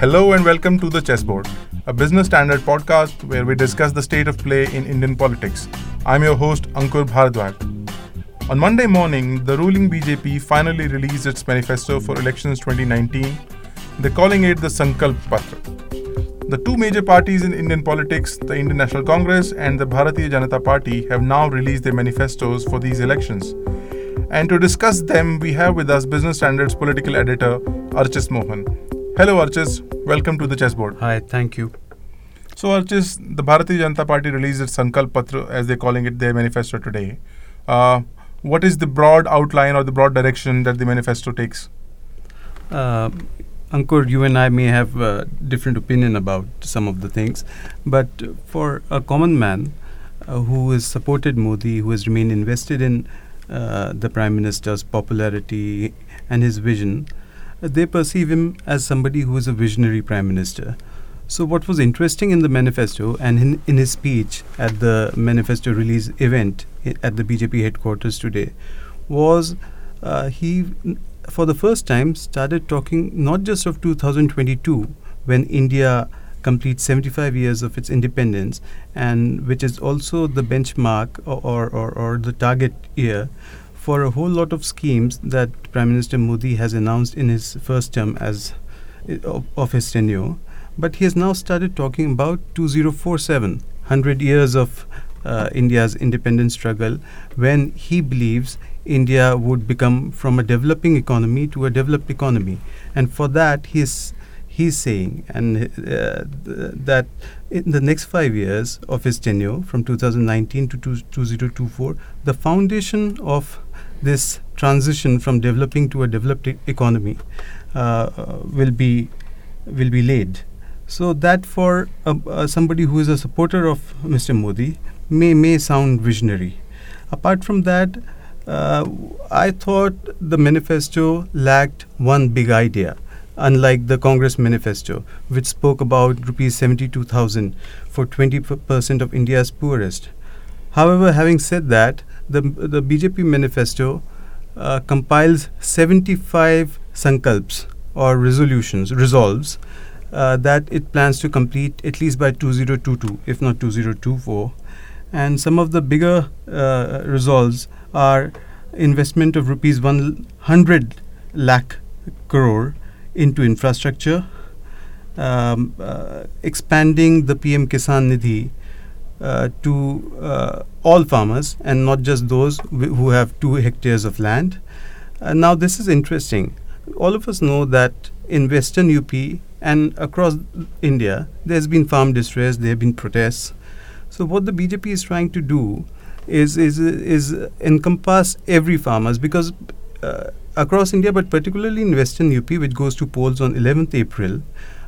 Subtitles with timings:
[0.00, 1.46] Hello and welcome to The Chessboard,
[1.84, 5.68] a business standard podcast where we discuss the state of play in Indian politics.
[6.06, 7.54] I'm your host, Ankur Bhardwaj.
[8.48, 13.38] On Monday morning, the ruling BJP finally released its manifesto for elections 2019.
[13.98, 15.58] They're calling it the Sankalp Patra.
[16.48, 20.64] The two major parties in Indian politics, the Indian National Congress and the Bharatiya Janata
[20.64, 23.54] Party, have now released their manifestos for these elections.
[24.30, 27.58] And to discuss them, we have with us Business Standard's political editor,
[27.90, 28.64] Archis Mohan.
[29.20, 29.82] Hello, Archis.
[30.06, 30.96] Welcome to the chessboard.
[31.00, 31.70] Hi, thank you.
[32.56, 36.32] So, Archis, the Bharatiya Janata Party released its Sankalp Patra, as they're calling it, their
[36.32, 37.18] manifesto today.
[37.68, 38.00] Uh,
[38.40, 41.68] what is the broad outline or the broad direction that the manifesto takes?
[42.70, 43.10] Uh,
[43.72, 47.44] Ankur, you and I may have a different opinion about some of the things,
[47.84, 48.08] but
[48.46, 49.74] for a common man
[50.26, 53.06] uh, who has supported Modi, who has remained invested in
[53.50, 55.92] uh, the Prime Minister's popularity
[56.30, 57.19] and his vision, uh,
[57.60, 60.76] they perceive him as somebody who is a visionary Prime Minister.
[61.28, 65.72] So, what was interesting in the manifesto and in, in his speech at the manifesto
[65.72, 66.66] release event
[67.02, 68.52] at the BJP headquarters today
[69.08, 69.54] was
[70.02, 70.66] uh, he,
[71.28, 74.92] for the first time, started talking not just of 2022
[75.24, 76.08] when India
[76.42, 78.60] completes 75 years of its independence,
[78.94, 83.28] and which is also the benchmark or, or, or, or the target year
[83.80, 87.94] for a whole lot of schemes that Prime Minister Modi has announced in his first
[87.94, 88.52] term as
[89.24, 90.34] of, of his tenure.
[90.76, 94.86] But he has now started talking about 2047, 100 years of
[95.24, 96.98] uh, India's independence struggle,
[97.36, 102.58] when he believes India would become from a developing economy to a developed economy.
[102.94, 104.12] And for that, he is
[104.46, 107.06] he's saying and uh, th- that
[107.50, 113.16] in the next five years of his tenure from 2019 to two- 2024 the foundation
[113.20, 113.60] of
[114.02, 117.18] this transition from developing to a developed e- economy
[117.74, 119.08] uh, uh, will be
[119.66, 120.40] will be laid
[120.86, 124.36] so that for uh, somebody who is a supporter of Mr.
[124.36, 126.58] Modi may may sound visionary
[127.12, 128.00] apart from that
[128.46, 128.84] uh,
[129.30, 132.96] I thought the manifesto lacked one big idea
[133.36, 137.54] unlike the Congress manifesto, which spoke about rupees 72,000
[137.88, 140.10] for 20% of India's poorest.
[140.72, 144.02] However, having said that, the, the BJP manifesto
[144.56, 149.58] uh, compiles 75 sankalps or resolutions, resolves,
[150.12, 154.52] uh, that it plans to complete at least by 2022, if not 2024.
[155.12, 158.32] And some of the bigger uh, resolves are
[158.72, 161.02] investment of rupees 100
[161.34, 161.76] lakh
[162.28, 162.74] crore
[163.14, 164.26] into infrastructure,
[165.16, 168.50] um, uh, expanding the PM Kisan Nidhi
[169.62, 174.60] to uh, all farmers and not just those wh- who have two hectares of land.
[175.20, 176.56] Uh, now, this is interesting.
[176.96, 179.12] All of us know that in Western UP
[179.60, 180.36] and across
[180.80, 183.52] India, there's been farm distress, there have been protests.
[184.08, 185.84] So, what the BJP is trying to do
[186.26, 189.52] is is is encompass every farmers because
[190.02, 194.42] uh, across India, but particularly in Western UP, which goes to polls on 11th April,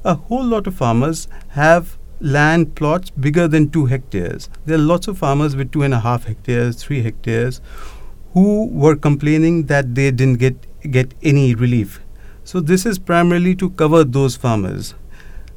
[0.04, 4.48] a whole lot of farmers have land plots bigger than two hectares.
[4.64, 7.60] There are lots of farmers with two and a half hectares, three hectares,
[8.32, 10.56] who were complaining that they didn't get
[10.90, 12.00] get any relief.
[12.44, 14.94] So this is primarily to cover those farmers.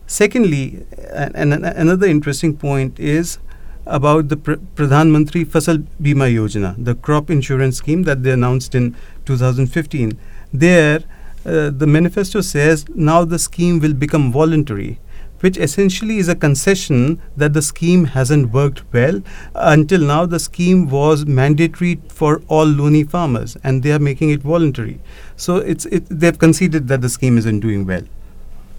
[0.08, 3.40] Secondly, and, and an- another interesting point is
[3.88, 8.76] about the Pr- Pradhan Mantri Fasal Bima Yojana, the crop insurance scheme that they announced
[8.76, 10.18] in 2015.
[10.54, 11.04] There,
[11.46, 15.00] uh, the manifesto says now the scheme will become voluntary,
[15.46, 19.22] which essentially is a concession that the scheme hasn't worked well.
[19.54, 24.42] Until now, the scheme was mandatory for all loanee farmers, and they are making it
[24.42, 25.00] voluntary.
[25.36, 28.04] So it's it, they've conceded that the scheme isn't doing well.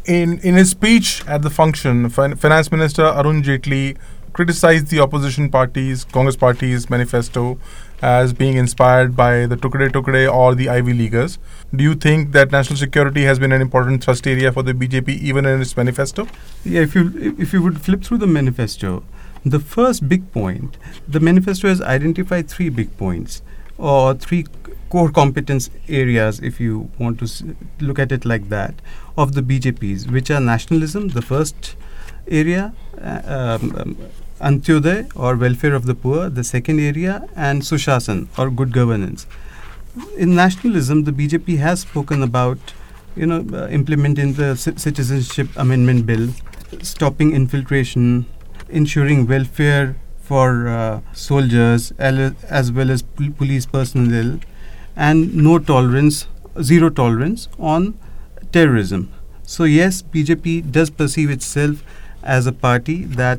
[0.07, 3.97] In in his speech at the function, fin- Finance Minister Arun Jaitley
[4.33, 7.59] criticized the opposition parties, Congress party's manifesto,
[8.03, 11.39] as being inspired by the Tukde Tukde or the Ivy Leaguers.
[11.75, 15.09] Do you think that national security has been an important thrust area for the BJP
[15.09, 16.27] even in its manifesto?
[16.65, 19.03] Yeah, if you if- you would flip through the manifesto,
[19.45, 20.77] the first big point,
[21.09, 23.43] the manifesto has identified three big points
[23.79, 24.47] or three
[24.91, 27.43] core competence areas, if you want to s-
[27.81, 28.75] look at it like that,
[29.17, 31.75] of the BJP's, which are nationalism, the first
[32.29, 33.97] area, uh, um, um,
[34.41, 39.27] Antyodaya or welfare of the poor, the second area, and Sushasan or good governance.
[40.17, 42.59] In nationalism, the BJP has spoken about,
[43.15, 46.29] you know, uh, implementing the ci- citizenship amendment bill,
[46.83, 48.27] stopping infiltration,
[48.69, 54.39] ensuring welfare for uh, soldiers as well as pol- police personnel,
[54.97, 56.27] and no tolerance,
[56.63, 57.99] zero tolerance on
[58.53, 59.13] terrorism.
[59.45, 61.83] So, yes, BJP does perceive itself
[62.23, 63.39] as a party that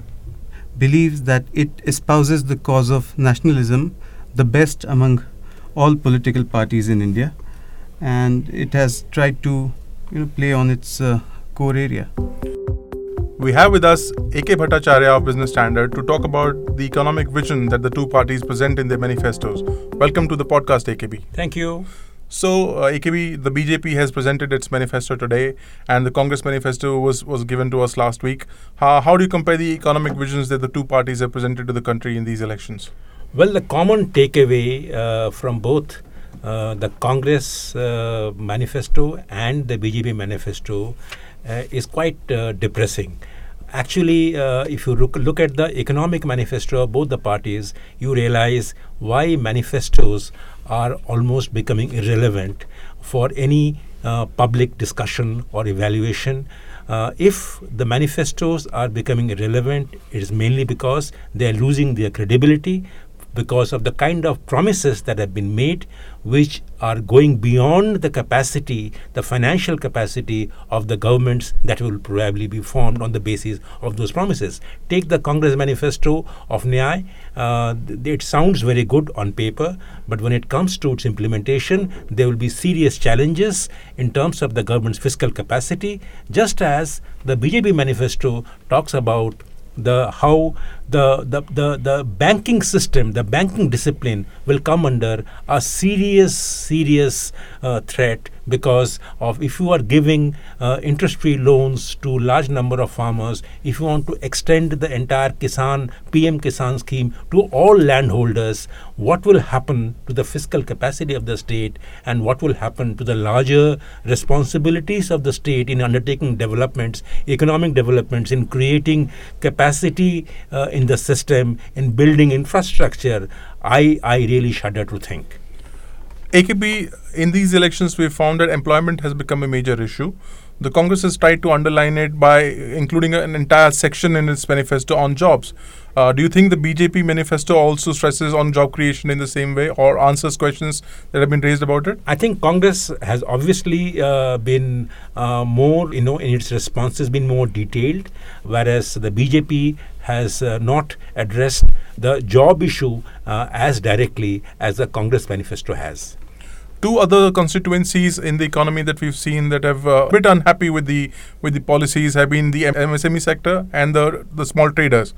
[0.78, 3.96] believes that it espouses the cause of nationalism,
[4.36, 5.24] the best among
[5.76, 7.34] all political parties in India,
[8.02, 9.72] and it has tried to
[10.12, 11.20] you know, play on its uh,
[11.56, 12.10] core area.
[13.40, 14.56] We have with us A.K.
[14.56, 18.80] Bhattacharya of Business Standard to talk about the economic vision that the two parties present
[18.80, 19.62] in their manifestos.
[19.94, 21.24] Welcome to the podcast, AKB.
[21.34, 21.86] Thank you.
[22.30, 25.56] So, uh, AKB, the BJP has presented its manifesto today,
[25.88, 28.46] and the Congress manifesto was, was given to us last week.
[28.76, 31.74] How, how do you compare the economic visions that the two parties have presented to
[31.74, 32.92] the country in these elections?
[33.34, 36.02] Well, the common takeaway uh, from both
[36.44, 40.96] uh, the Congress uh, manifesto and the BJP manifesto
[41.48, 43.20] uh, is quite uh, depressing.
[43.74, 48.74] Actually, if you look, look at the economic manifesto of both the parties, you realize
[49.00, 50.32] why manifestos
[50.70, 52.66] are almost becoming irrelevant
[53.02, 56.48] for any uh, public discussion or evaluation.
[56.88, 62.10] Uh, if the manifestos are becoming irrelevant, it is mainly because they are losing their
[62.10, 62.86] credibility
[63.38, 65.86] because of the kind of promises that have been made,
[66.24, 72.48] which are going beyond the capacity, the financial capacity of the governments that will probably
[72.48, 74.60] be formed on the basis of those promises.
[74.90, 77.06] Take the Congress manifesto of Nyay.
[77.36, 82.28] Uh, it sounds very good on paper, but when it comes to its implementation, there
[82.28, 86.02] will be serious challenges in terms of the government's fiscal capacity,
[86.32, 89.44] just as the BJP manifesto talks about
[89.78, 90.56] the how
[90.90, 97.34] the, the, the, the banking system, the banking discipline will come under a serious, serious
[97.62, 102.90] uh, threat because of if you are giving uh, interest-free loans to large number of
[102.90, 108.68] farmers, if you want to extend the entire Kisan PM Kisan scheme to all landholders,
[108.96, 113.04] what will happen to the fiscal capacity of the state and what will happen to
[113.04, 119.12] the larger responsibilities of the state in undertaking developments, economic developments, in creating
[119.42, 123.28] capacity uh, in the system, in building infrastructure,
[123.64, 125.40] I, I really shudder to think.
[126.34, 130.14] AKB, in these elections, we found that employment has become a major issue.
[130.60, 134.96] The Congress has tried to underline it by including an entire section in its manifesto
[134.96, 135.54] on jobs.
[135.96, 139.56] Uh, do you think the BJP manifesto also stresses on job creation in the same
[139.56, 140.82] way or answers questions
[141.12, 142.00] that have been raised about it?
[142.06, 147.28] I think Congress has obviously uh, been uh, more, you know, in its responses, been
[147.28, 148.12] more detailed,
[148.44, 149.78] whereas the BJP
[150.12, 151.66] has uh, not addressed
[151.98, 156.18] the job issue uh, as directly as the Congress manifesto has
[156.82, 160.70] two other constituencies in the economy that we've seen that have uh, a bit unhappy
[160.70, 161.12] with the
[161.42, 165.14] with the policies have been the MSME sector and the the small traders.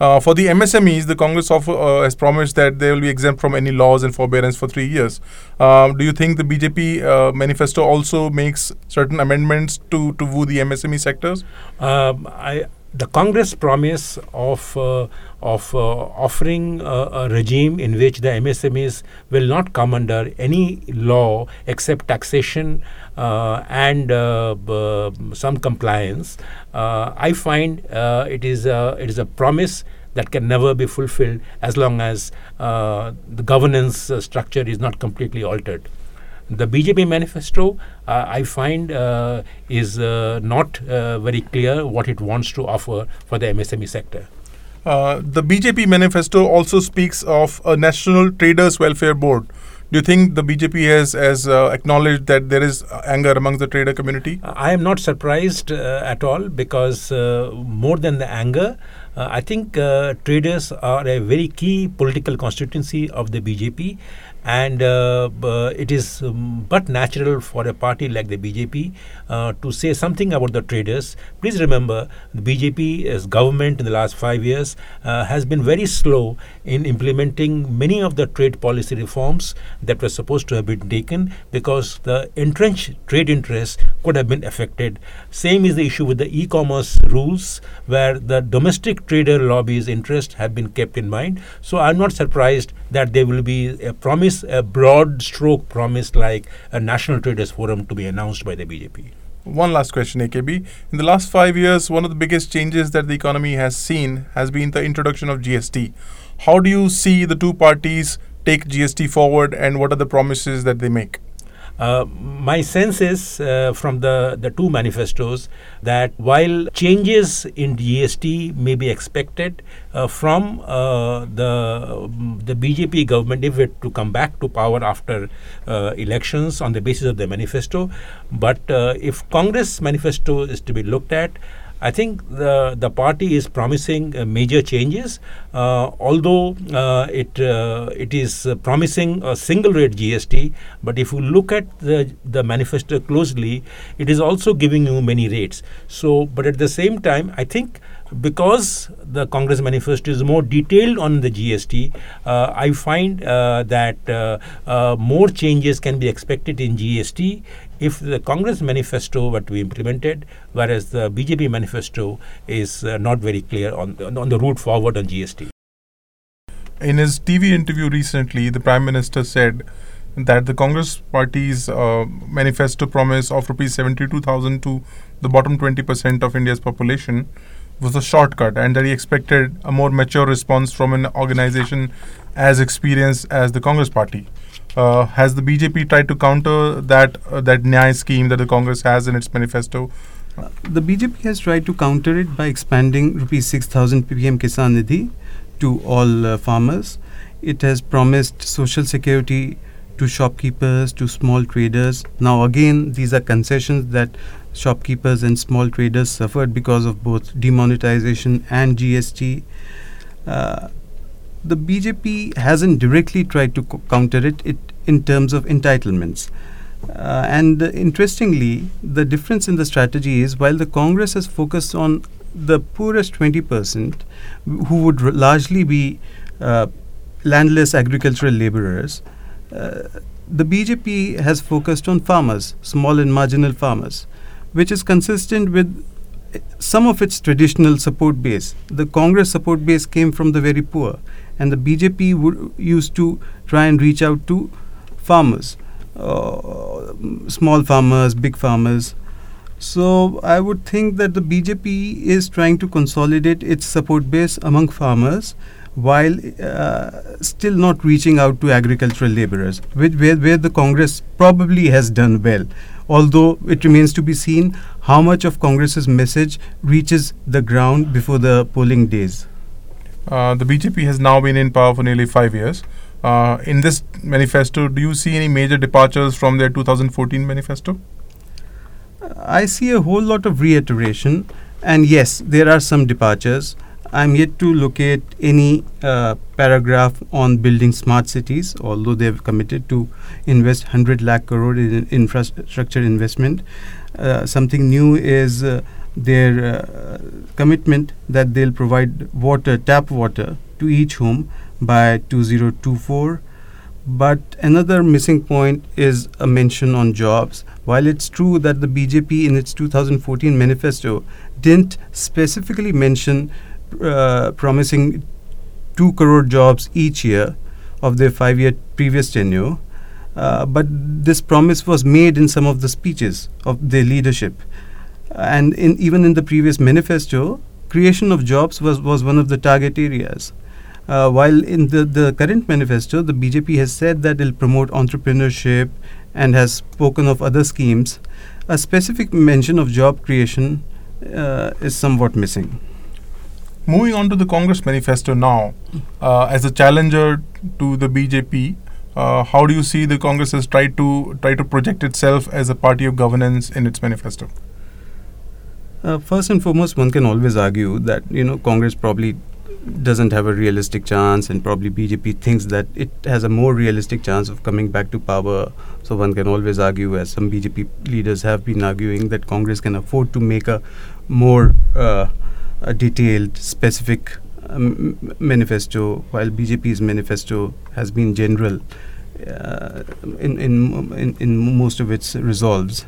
[0.00, 3.40] Uh, for the MSMEs, the Congress of, uh, has promised that they will be exempt
[3.40, 5.20] from any laws and forbearance for three years.
[5.60, 10.44] Um, do you think the BJP uh, manifesto also makes certain amendments to, to woo
[10.46, 11.44] the MSME sectors?
[11.78, 12.64] Um, I
[12.94, 15.08] the Congress promise of uh,
[15.42, 21.46] of uh, offering a, regime in which the MSMEs will not come under any law
[21.66, 22.82] except taxation
[23.16, 24.54] uh, and uh,
[25.32, 26.38] some compliance.
[26.72, 31.40] Uh, I find it is a, it is a promise that can never be fulfilled
[31.60, 35.88] as long as the governance structure is not completely altered.
[36.50, 42.20] The BJP manifesto, uh, I find, uh, is uh, not uh, very clear what it
[42.20, 44.28] wants to offer for the MSME sector.
[44.84, 49.46] Uh, the BJP manifesto also speaks of a national traders welfare board.
[49.90, 53.66] Do you think the BJP has, has uh, acknowledged that there is anger amongst the
[53.66, 54.40] trader community?
[54.42, 58.76] I am not surprised at all because more than the anger,
[59.16, 63.96] uh, I think uh, traders are a very key political constituency of the BJP,
[64.44, 65.30] and uh,
[65.76, 68.92] it is um, but natural for a party like the BJP
[69.28, 71.16] uh, to say something about the traders.
[71.40, 75.86] Please remember, the BJP as government in the last five years uh, has been very
[75.86, 80.88] slow in implementing many of the trade policy reforms that were supposed to have been
[80.88, 84.98] taken because the entrenched trade interests could have been affected.
[85.30, 90.54] Same is the issue with the e-commerce rules, where the domestic trader lobby's interests have
[90.54, 91.40] been kept in mind.
[91.62, 96.46] So I'm not surprised that there will be a promise a broad stroke promise like
[96.72, 99.12] a national traders forum to be announced by the BJP.
[99.44, 100.66] One last question, AKB.
[100.90, 104.24] In the last five years, one of the biggest changes that the economy has seen
[104.34, 105.92] has been the introduction of GST.
[106.38, 110.64] How do you see the two parties take GST forward and what are the promises
[110.64, 111.20] that they make?
[111.78, 115.48] Uh, my sense is uh, from the, the two manifestos
[115.82, 119.60] that while changes in GST may be expected
[119.92, 122.08] uh, from uh, the
[122.44, 125.28] the BJP government if it to come back to power after
[125.66, 127.90] uh, elections on the basis of the manifesto,
[128.30, 131.32] but if Congress manifesto is to be looked at,
[131.84, 135.20] I think the the party is promising uh, major changes,
[135.52, 140.54] uh, although uh, it uh, it is promising a single rate GST.
[140.82, 141.98] But if you look at the
[142.36, 143.62] the manifesto closely,
[143.98, 145.62] it is also giving you many rates.
[145.86, 147.80] So, but at the same time, I think
[148.20, 151.94] because the Congress manifesto is more detailed on the GST,
[152.26, 157.42] uh, I find uh, that uh, uh, more changes can be expected in GST
[157.80, 163.18] if the Congress manifesto were to be implemented, whereas the BJP manifesto is uh, not
[163.18, 165.48] very clear on the, on the route forward on GST.
[166.80, 169.62] In his TV interview recently, the Prime Minister said
[170.16, 174.82] that the Congress Party's uh, manifesto promise of rupees 72,000 to
[175.20, 177.28] the bottom 20% of India's population
[177.84, 181.92] was a shortcut and that he expected a more mature response from an organization
[182.34, 184.26] as experienced as the Congress Party.
[184.76, 188.82] Uh, has the BJP tried to counter that uh, that Nyay scheme that the Congress
[188.82, 189.90] has in its manifesto?
[190.64, 195.10] The BJP has tried to counter it by expanding rupees 6000 PM Kisan Nidhi
[195.60, 196.98] to all uh, farmers.
[197.40, 199.58] It has promised social security
[199.98, 202.04] to shopkeepers, to small traders.
[202.20, 204.16] Now, again, these are concessions that
[204.52, 209.42] shopkeepers and small traders suffered because of both demonetization and GST.
[210.26, 210.68] Uh,
[211.44, 216.30] the BJP hasn't directly tried to co- counter it, it in terms of entitlements.
[216.88, 221.74] Uh, and uh, interestingly, the difference in the strategy is while the Congress has focused
[221.74, 223.94] on the poorest 20%,
[224.66, 225.98] who would r- largely be
[226.40, 226.66] uh,
[227.24, 229.02] landless agricultural laborers,
[229.54, 234.06] the BJP has focused on farmers, small and marginal farmers,
[234.52, 235.84] which is consistent with
[236.34, 238.54] uh, some of its traditional support base.
[238.66, 240.98] The Congress support base came from the very poor,
[241.38, 244.50] and the BJP used to try and reach out to
[244.96, 245.56] farmers,
[245.96, 246.92] uh,
[247.28, 248.94] small farmers, big farmers.
[249.58, 254.68] So I would think that the BJP is trying to consolidate its support base among
[254.68, 255.34] farmers
[255.74, 256.90] while uh,
[257.20, 262.22] still not reaching out to agricultural laborers, which, where, where the Congress probably has done
[262.22, 262.46] well.
[262.88, 268.18] Although it remains to be seen how much of Congress's message reaches the ground before
[268.18, 269.26] the polling days.
[270.06, 272.62] Uh, the BJP has now been in power for nearly five years.
[273.02, 277.78] Uh, in this manifesto, do you see any major departures from their 2014 manifesto?
[279.16, 281.26] I see a whole lot of reiteration,
[281.62, 283.56] and yes, there are some departures.
[283.94, 289.88] I'm yet to locate any uh, paragraph on building smart cities, although they've committed to
[290.26, 293.42] invest 100 lakh crore in infrastructure investment.
[293.96, 295.62] Uh, something new is uh,
[295.96, 296.98] their uh,
[297.36, 301.30] commitment that they'll provide water, tap water, to each home
[301.62, 303.22] by 2024.
[303.86, 307.44] But another missing point is a mention on jobs.
[307.64, 311.04] While it's true that the BJP in its 2014 manifesto
[311.40, 313.30] didn't specifically mention
[313.82, 315.06] uh, promising
[315.76, 317.36] 2 crore jobs each year
[317.82, 319.58] of their five year previous tenure,
[320.16, 324.42] uh, but this promise was made in some of the speeches of their leadership.
[325.10, 329.36] And in, even in the previous manifesto, creation of jobs was, was one of the
[329.36, 330.32] target areas.
[330.86, 334.68] Uh, while in the, the current manifesto, the BJP has said that it will promote
[334.70, 335.70] entrepreneurship
[336.14, 337.98] and has spoken of other schemes,
[338.48, 340.62] a specific mention of job creation
[341.14, 342.60] uh, is somewhat missing.
[343.66, 345.54] Moving on to the Congress manifesto now,
[346.02, 347.22] uh, as a challenger
[347.58, 348.56] to the BJP,
[348.94, 352.50] uh, how do you see the Congress has tried to try to project itself as
[352.50, 354.28] a party of governance in its manifesto?
[355.82, 359.16] Uh, first and foremost, one can always argue that you know Congress probably
[359.82, 364.02] doesn't have a realistic chance, and probably BJP thinks that it has a more realistic
[364.02, 365.52] chance of coming back to power.
[365.82, 369.74] So one can always argue, as some BJP leaders have been arguing, that Congress can
[369.74, 370.60] afford to make a
[371.08, 372.08] more uh,
[372.64, 374.16] a detailed, specific
[374.48, 378.60] um, manifesto, while BJP's manifesto has been general
[379.26, 379.84] uh,
[380.18, 382.86] in, in, in in most of its resolves.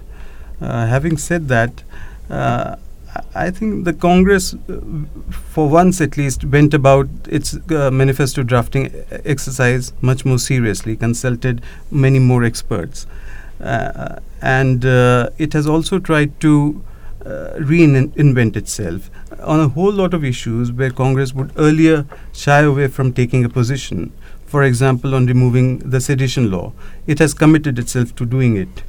[0.60, 1.82] Uh, having said that.
[2.30, 2.76] Uh,
[3.34, 4.80] I think the Congress, uh,
[5.30, 8.92] for once at least, went about its uh, manifesto drafting
[9.24, 13.06] exercise much more seriously, consulted many more experts.
[13.58, 16.82] And it has also tried to
[17.58, 19.10] reinvent itself
[19.42, 23.48] on a whole lot of issues where Congress would earlier shy away from taking a
[23.48, 24.12] position.
[24.46, 26.72] for example, on removing the sedition law.
[27.06, 28.84] It has committed itself to doing it.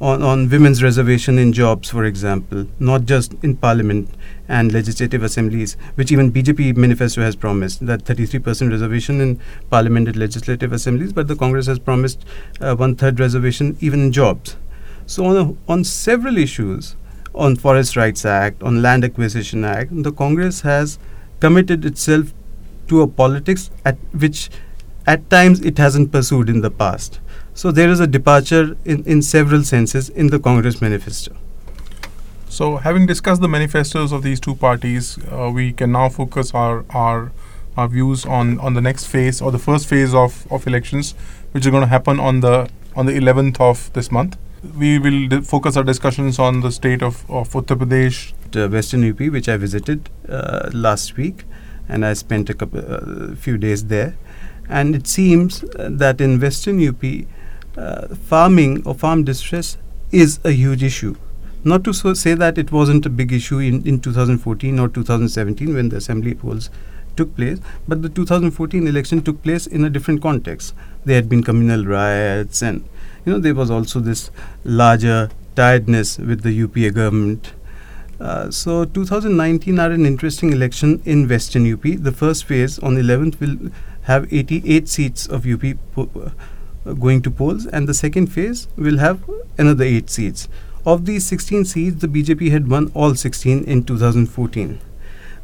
[0.00, 4.10] On, on women's reservation in jobs, for example, not just in parliament
[4.46, 9.40] and legislative assemblies, which even BJP manifesto has promised that 33% reservation in
[9.70, 12.24] parliament and legislative assemblies, but the Congress has promised
[12.60, 14.56] uh, one third reservation even in jobs.
[15.06, 16.94] So on a, on several issues,
[17.38, 20.98] on Forest Rights Act, on Land Acquisition Act, the Congress has
[21.40, 22.32] committed itself
[22.88, 24.50] to a politics at which
[25.06, 27.20] at times it hasn't pursued in the past.
[27.54, 31.34] So there is a departure in, in several senses in the Congress manifesto.
[32.48, 36.84] So, having discussed the manifestos of these two parties, uh, we can now focus our
[36.90, 37.30] our
[37.76, 41.14] our views on on the next phase or the first phase of of elections,
[41.52, 44.36] which are going to happen on the on the 11th of this month.
[44.62, 49.08] We will di- focus our discussions on the state of of Uttar Pradesh, The Western
[49.08, 51.44] UP, which I visited uh, last week,
[51.88, 54.16] and I spent a couple, uh, few days there.
[54.68, 57.04] And it seems uh, that in Western UP,
[57.76, 59.76] uh, farming or farm distress
[60.10, 61.14] is a huge issue.
[61.62, 65.74] Not to so say that it wasn't a big issue in, in 2014 or 2017
[65.74, 66.70] when the assembly polls
[67.16, 70.74] took place, but the 2014 election took place in a different context.
[71.04, 72.84] There had been communal riots, and
[73.28, 74.30] you know there was also this
[74.64, 77.52] larger tiredness with the UPA government.
[78.18, 81.82] Uh, so 2019 are an interesting election in Western UP.
[81.82, 83.70] The first phase on 11th will
[84.04, 86.08] have 88 seats of UP po-
[86.86, 89.20] uh, going to polls, and the second phase will have
[89.58, 90.48] another 8 seats.
[90.86, 94.80] Of these 16 seats, the BJP had won all 16 in 2014.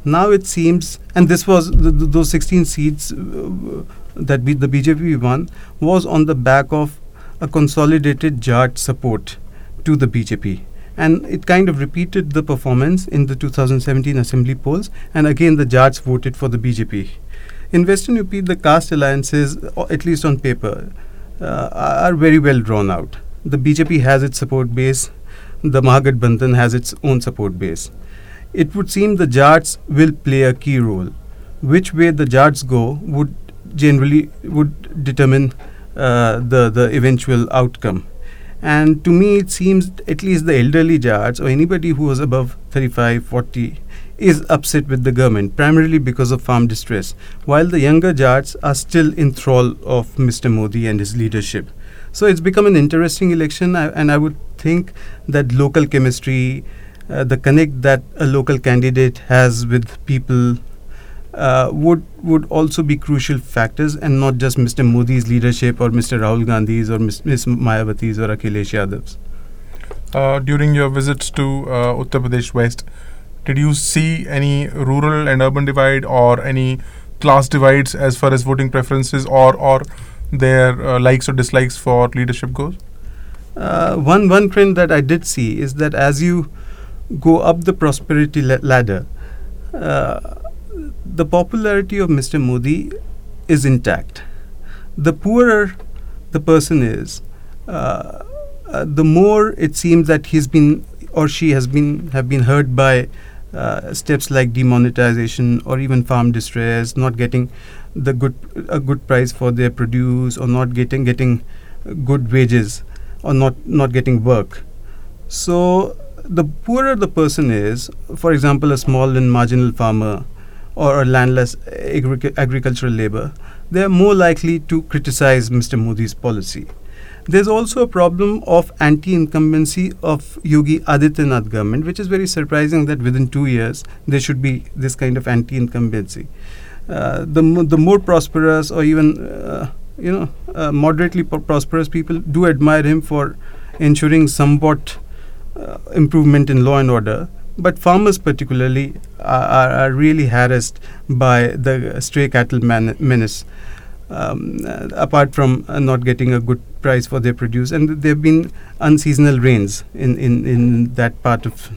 [0.03, 3.83] Now it seems, and this was th- th- those 16 seats uh,
[4.15, 5.49] that B- the BJP won
[5.79, 6.99] was on the back of
[7.41, 9.37] a consolidated Jat support
[9.83, 10.61] to the BJP.
[10.97, 15.65] And it kind of repeated the performance in the 2017 assembly polls, and again the
[15.65, 17.09] Jats voted for the BJP.
[17.71, 19.57] In Western UP, the caste alliances,
[19.89, 20.91] at least on paper,
[21.41, 23.17] uh, are very well drawn out.
[23.43, 25.11] The BJP has its support base,
[25.61, 27.91] the Mahagathbandhan has its own support base.
[28.53, 31.09] It would seem the Jats will play a key role.
[31.61, 33.35] Which way the Jats go would
[33.75, 35.53] generally would determine
[35.95, 38.05] uh, the the eventual outcome.
[38.61, 42.57] And to me, it seems at least the elderly Jats or anybody who was above
[42.71, 43.79] 35, 40
[44.17, 48.73] is upset with the government, primarily because of farm distress, while the younger Jats are
[48.73, 50.51] still in thrall of Mr.
[50.51, 51.69] Modi and his leadership.
[52.11, 54.93] So it's become an interesting election, I, and I would think
[55.27, 56.63] that local chemistry,
[57.09, 60.57] uh, the connect that a local candidate has with people,
[61.35, 64.85] uh, would would also be crucial factors, and not just Mr.
[64.89, 66.19] Modi's leadership or Mr.
[66.19, 67.23] Rahul Gandhi's or Ms.
[67.25, 67.45] Ms.
[67.45, 69.17] Mayawati's or Akhilesh Yadav's.
[70.13, 72.85] uh, during your visits to uh, Uttar Pradesh West,
[73.45, 76.79] did you see any rural and urban divide or any
[77.19, 79.81] class divides as far as voting preferences or or
[80.31, 82.77] their uh, likes or dislikes for leadership goes?
[83.55, 86.49] Uh, one one trend that I did see is that as you
[87.19, 89.05] go up the prosperity la- ladder,
[89.73, 90.19] uh,
[91.15, 92.41] the popularity of Mr.
[92.41, 92.91] Modi
[93.47, 94.23] is intact.
[94.97, 95.75] The poorer
[96.31, 97.21] the person is,
[97.67, 98.23] uh,
[98.67, 102.75] uh, the more it seems that he's been or she has been have been hurt
[102.75, 103.07] by
[103.53, 107.49] uh, steps like demonetization or even farm distress, not getting
[107.95, 108.35] the good
[108.67, 111.43] a good price for their produce or not getting getting
[112.03, 112.83] good wages
[113.23, 114.63] or not not getting work.
[115.29, 120.25] So the poorer the person is, for example, a small and marginal farmer
[120.75, 123.33] or landless agric- agricultural labor,
[123.71, 125.79] they are more likely to criticize Mr.
[125.79, 126.67] Modi's policy.
[127.27, 132.99] There's also a problem of anti-incumbency of Yogi Adityanath government, which is very surprising that
[132.99, 136.27] within two years there should be this kind of anti-incumbency.
[136.87, 142.19] Uh, the the more prosperous or even uh, you know uh, moderately pro- prosperous people
[142.19, 143.35] do admire him for
[143.79, 144.97] ensuring somewhat
[145.55, 147.27] uh, improvement in law and order.
[147.57, 153.45] But farmers, particularly, are, are, really harassed by the stray cattle man- menace.
[154.07, 154.59] Um,
[154.93, 158.51] apart from uh, not getting a good price for their produce, and there have been
[158.79, 161.71] unseasonal rains in, in, in that part of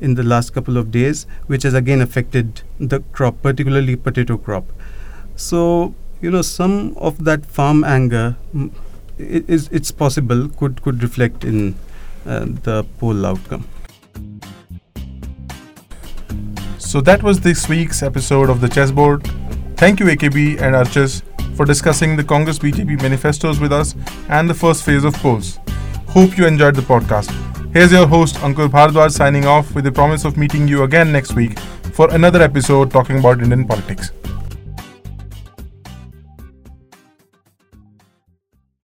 [0.00, 4.64] in the last couple of days, which has again affected the crop, particularly potato crop.
[5.34, 8.70] So you know, some of that farm anger mm,
[9.18, 11.74] i- is it's possible could could reflect in
[12.26, 13.66] uh, the poll outcome.
[16.92, 19.26] So that was this week's episode of the Chessboard.
[19.78, 21.22] Thank you, AKB and Archis,
[21.56, 23.94] for discussing the Congress BJP manifestos with us
[24.28, 25.58] and the first phase of polls.
[26.08, 27.32] Hope you enjoyed the podcast.
[27.72, 31.34] Here's your host, Ankur Bhardwaj, signing off with the promise of meeting you again next
[31.34, 31.58] week
[31.94, 34.10] for another episode talking about Indian politics.